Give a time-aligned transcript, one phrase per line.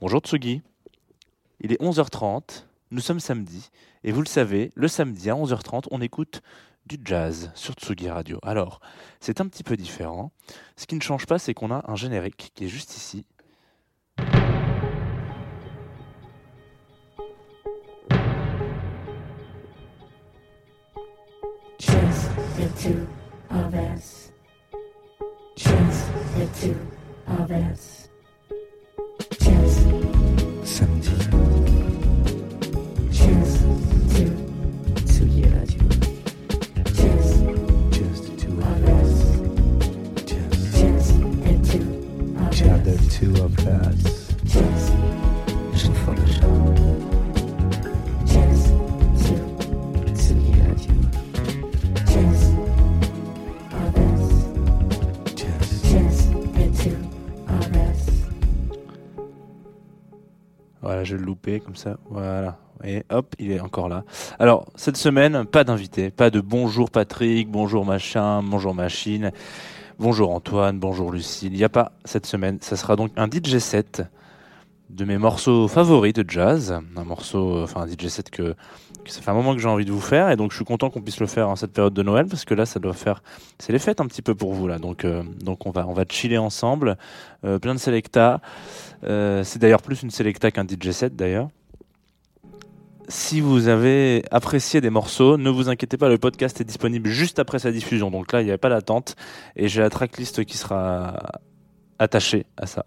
[0.00, 0.60] Bonjour Tsugi.
[1.60, 3.70] Il est 11h30, nous sommes samedi,
[4.02, 6.42] et vous le savez, le samedi à 11h30, on écoute
[6.84, 8.40] du jazz sur Tsugi Radio.
[8.42, 8.80] Alors,
[9.20, 10.32] c'est un petit peu différent.
[10.76, 13.24] Ce qui ne change pas, c'est qu'on a un générique qui est juste ici.
[21.78, 23.06] Just the two
[23.50, 24.32] of us.
[25.56, 26.76] Just the two
[27.28, 28.03] of us.
[60.82, 61.96] Voilà, je le louper comme ça.
[62.10, 62.58] Voilà.
[62.84, 64.04] Et hop, il est encore là.
[64.38, 66.10] Alors, cette semaine, pas d'invité.
[66.10, 69.32] Pas de bonjour Patrick, bonjour machin, bonjour machine,
[69.98, 71.52] bonjour Antoine, bonjour Lucille.
[71.52, 72.58] Il n'y a pas cette semaine.
[72.60, 74.02] Ça sera donc un DJ set
[74.90, 76.80] de mes morceaux favoris de jazz.
[76.96, 78.54] Un morceau, euh, enfin un DJ set que,
[79.06, 80.30] ça fait un moment que j'ai envie de vous faire.
[80.30, 82.44] Et donc, je suis content qu'on puisse le faire en cette période de Noël parce
[82.44, 83.22] que là, ça doit faire.
[83.58, 84.78] C'est les fêtes un petit peu pour vous là.
[84.78, 86.96] Donc, euh, donc on, va, on va chiller ensemble.
[87.44, 88.40] Euh, plein de selecta.
[89.02, 91.48] C'est d'ailleurs plus une selecta qu'un DJ set d'ailleurs.
[93.08, 97.38] Si vous avez apprécié des morceaux, ne vous inquiétez pas, le podcast est disponible juste
[97.38, 98.10] après sa diffusion.
[98.10, 99.16] Donc là, il n'y a pas d'attente
[99.56, 101.40] et j'ai la tracklist qui sera
[101.98, 102.86] attachée à ça.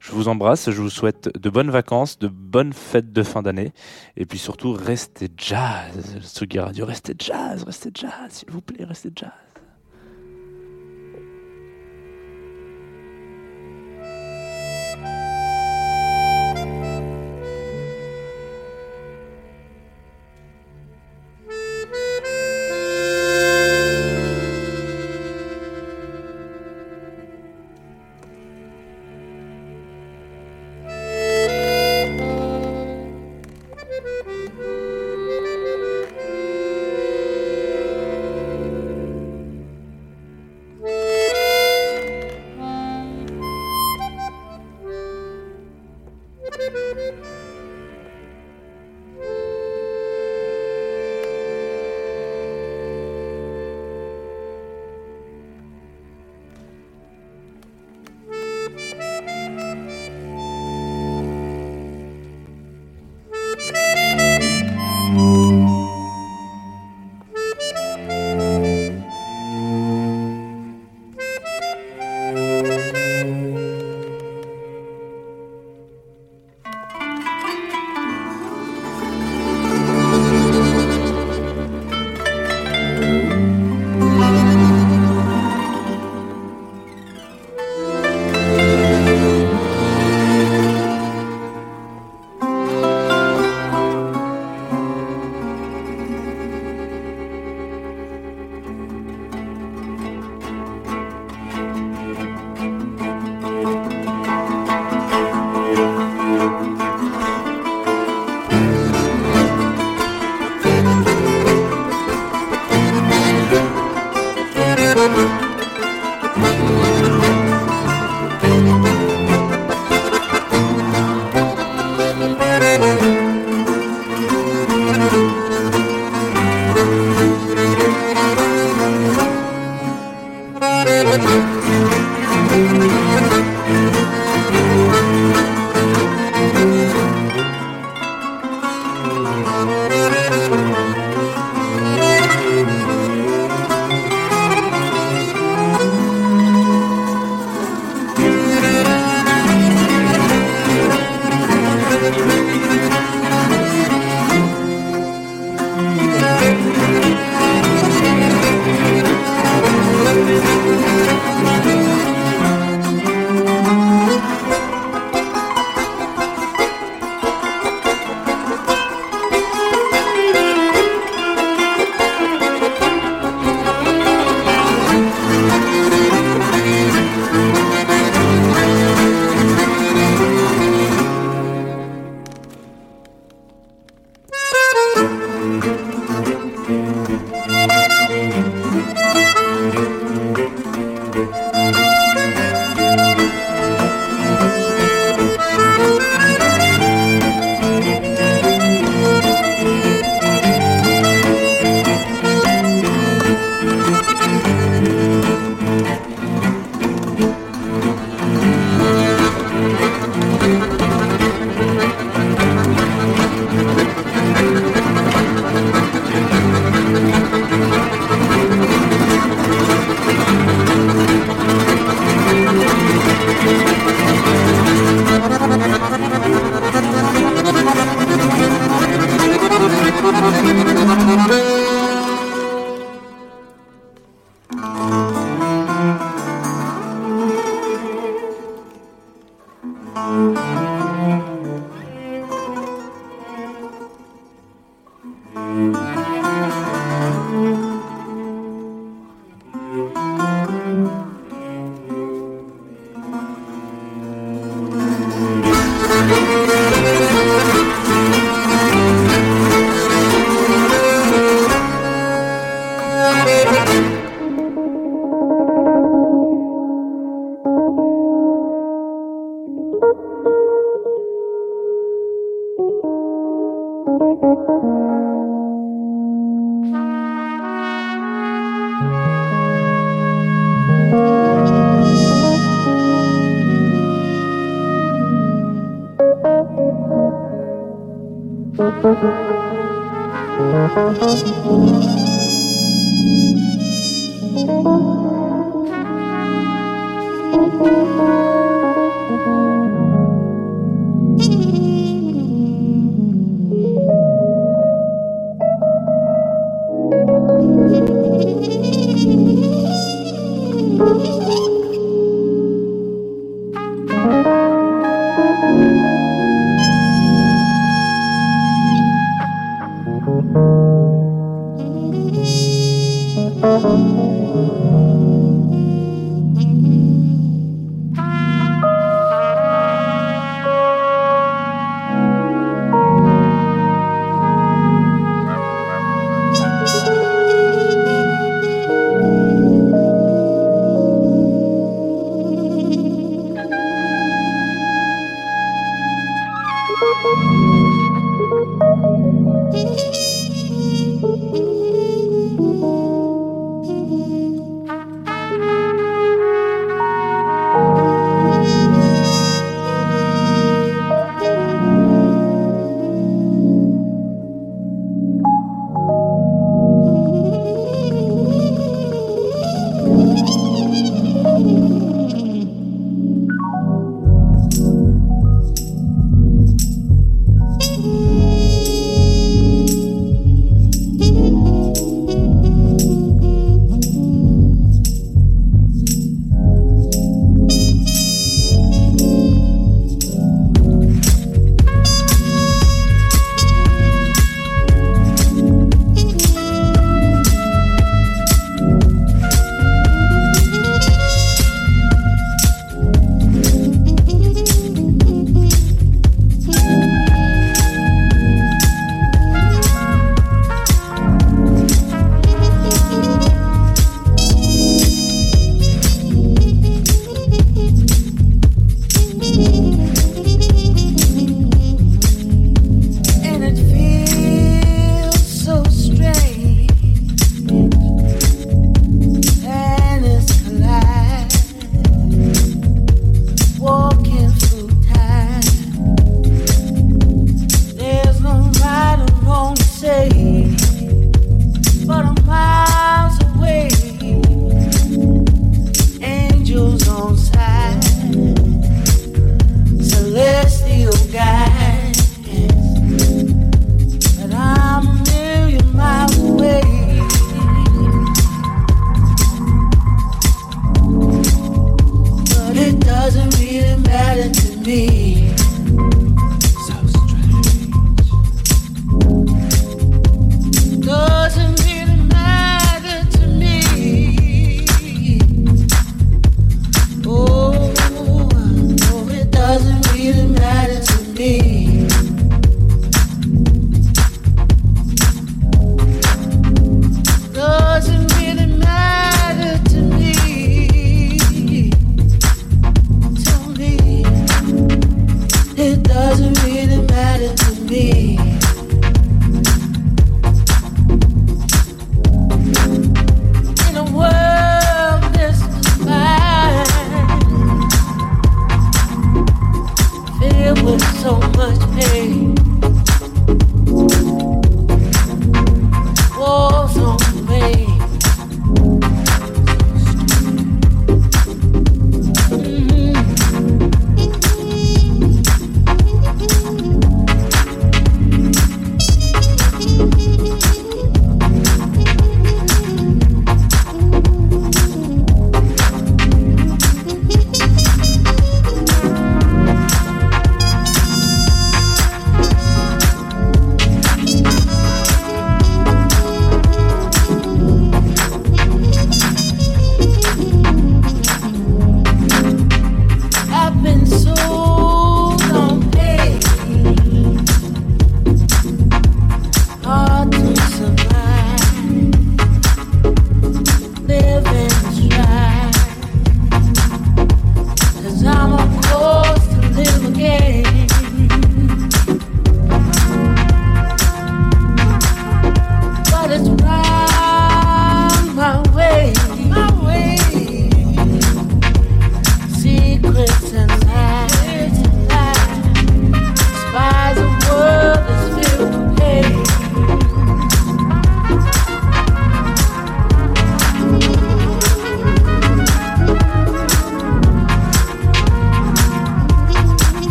[0.00, 3.72] Je vous embrasse, je vous souhaite de bonnes vacances, de bonnes fêtes de fin d'année
[4.16, 6.18] et puis surtout restez jazz.
[6.22, 9.47] Tsugi Radio, restez jazz, restez jazz, s'il vous plaît, restez jazz.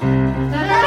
[0.00, 0.77] Bye-bye.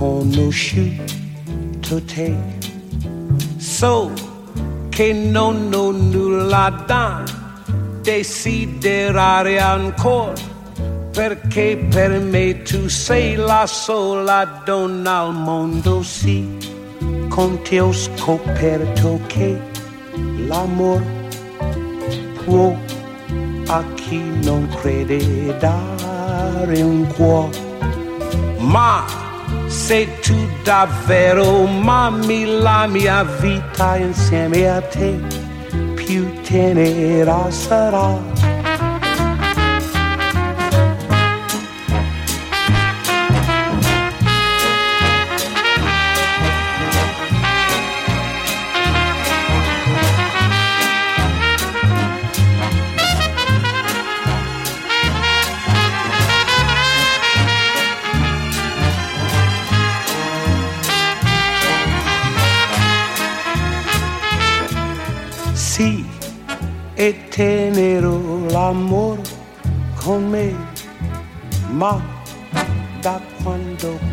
[0.00, 2.34] Quando ho conosciuto te,
[3.58, 4.10] so
[4.88, 7.22] che non ho nulla da
[8.00, 10.32] desiderare ancora,
[11.12, 16.56] perché per me tu sei la sola donna al mondo, sì,
[17.28, 19.60] con te ho scoperto che
[20.46, 21.28] l'amore
[22.44, 22.74] può
[23.66, 27.68] a chi non crede dare un cuore.
[28.58, 29.19] Ma
[29.90, 35.18] se tu davvero mami la mia vita insieme a te,
[35.96, 38.29] più tenera sarà.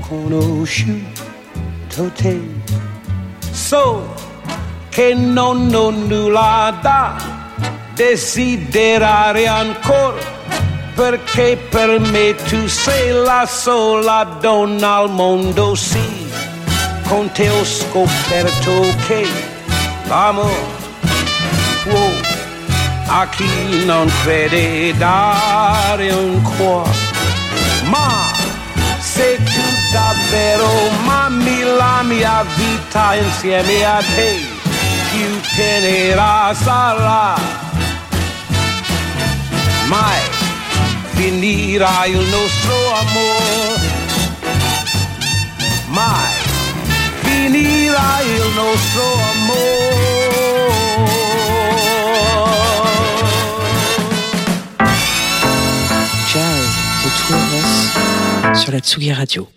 [0.08, 2.40] Conosciuto te,
[3.52, 4.14] so
[4.90, 7.16] che non ho nulla da
[7.94, 10.36] desiderare ancora,
[10.96, 16.28] perché per me tu sei la sola donna al mondo, sì,
[17.08, 19.28] con te ho scoperto che
[20.08, 20.76] l'amore
[21.84, 22.36] può
[23.10, 26.92] a chi non crede dare un cuore.
[27.86, 28.27] Ma
[29.18, 30.70] se tu davvero
[31.06, 34.32] mami la mia vita insieme a te,
[35.10, 37.36] più tenera sarà.
[39.88, 40.22] Mai
[41.16, 43.96] finirà il nostro amore.
[45.88, 46.34] Mai
[47.24, 50.77] finirà il nostro amore.
[58.68, 59.57] Sur la Tsugi Radio.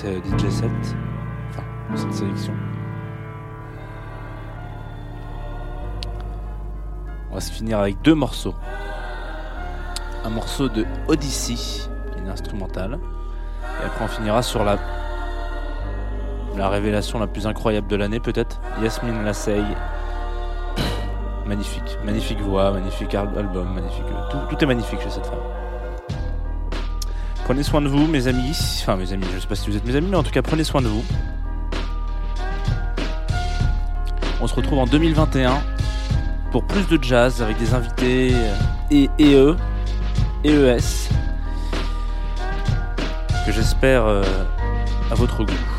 [0.00, 0.70] Ce DJ set,
[1.50, 1.62] enfin,
[1.96, 2.52] cette sélection.
[7.30, 8.54] On va se finir avec deux morceaux.
[10.24, 12.98] Un morceau de Odyssey, qui est une instrumentale,
[13.82, 14.76] et après on finira sur la
[16.56, 19.62] la révélation la plus incroyable de l'année peut-être, Yasmine Lassey.
[21.46, 25.38] Magnifique, magnifique voix, magnifique al- album, magnifique, tout, tout est magnifique chez cette femme.
[27.50, 28.56] Prenez soin de vous, mes amis.
[28.80, 30.40] Enfin, mes amis, je sais pas si vous êtes mes amis, mais en tout cas,
[30.40, 31.02] prenez soin de vous.
[34.40, 35.60] On se retrouve en 2021
[36.52, 38.54] pour plus de jazz avec des invités euh,
[38.92, 39.56] et EE,
[40.44, 41.08] EES,
[43.44, 44.22] que j'espère euh,
[45.10, 45.69] à votre goût.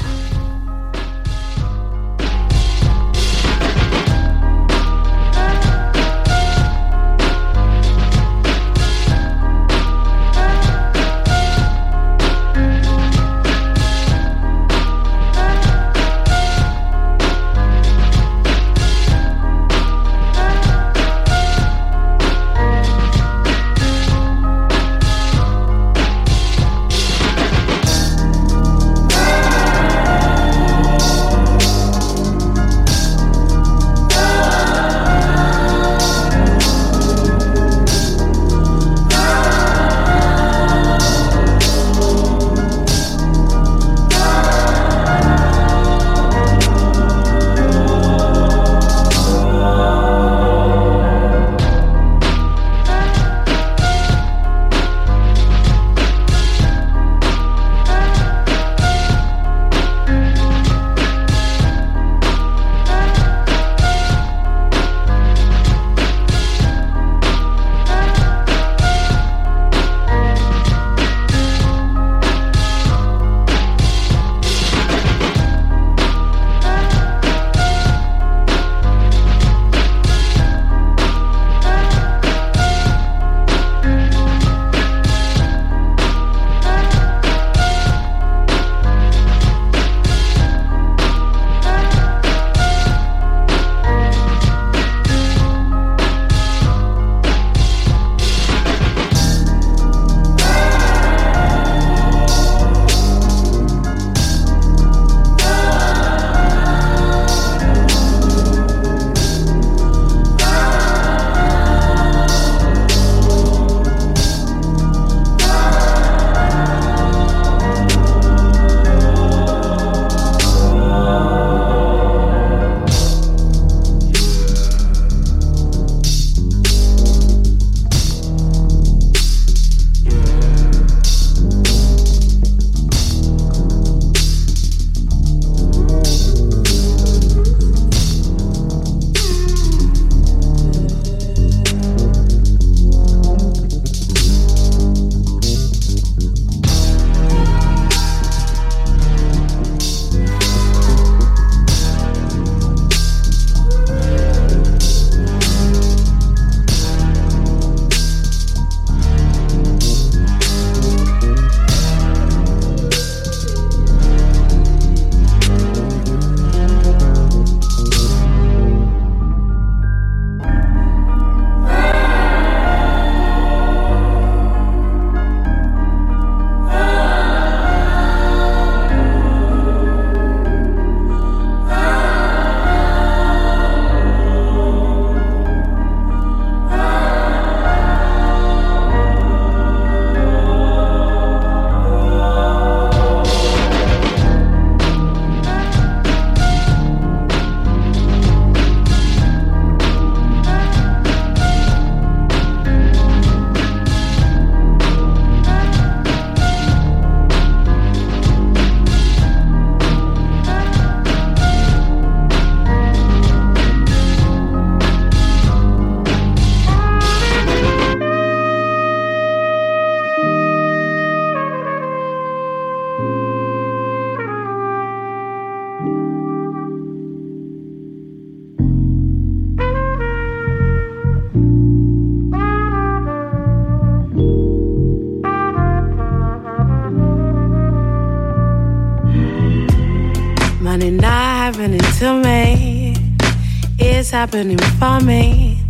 [244.12, 245.64] Happening for me.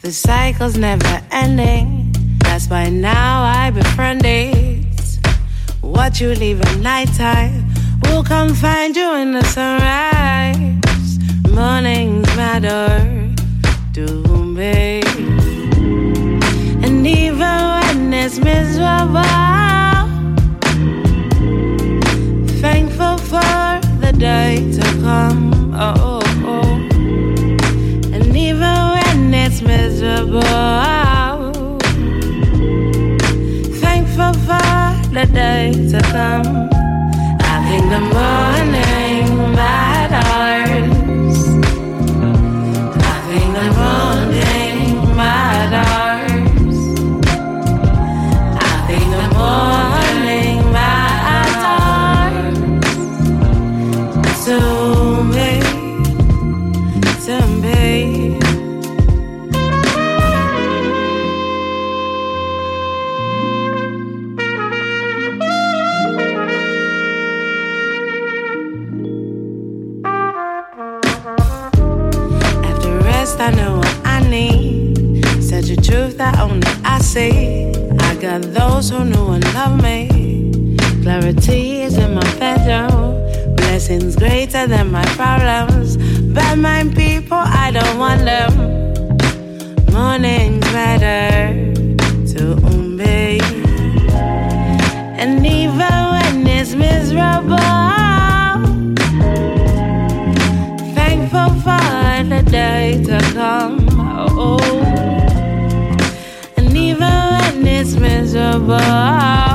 [0.00, 2.14] The cycle's never ending.
[2.38, 4.86] That's why now I befriend it.
[5.80, 7.64] what you leave at nighttime
[8.04, 11.18] will come find you in the sunrise.
[11.50, 13.34] Mornings matter
[13.94, 14.06] to
[14.46, 15.02] me.
[16.84, 19.24] And even when it's miserable,
[22.60, 25.43] thankful for the day to come.
[30.04, 31.78] Miserable,
[33.80, 34.68] thankful for
[35.14, 36.68] the day to come.
[37.40, 38.53] I think the morning
[78.34, 80.08] I those who knew and love me.
[81.02, 83.14] Clarity is in my bedroom.
[83.54, 85.96] Blessings greater than my problems.
[86.34, 88.52] Bad mind people, I don't want them.
[89.92, 91.54] Mornings better
[92.32, 92.56] to
[92.98, 93.38] me.
[95.20, 97.56] And even when it's miserable.
[100.98, 103.86] thankful for the day to come.
[104.36, 104.83] Oh,
[108.58, 109.53] lullaby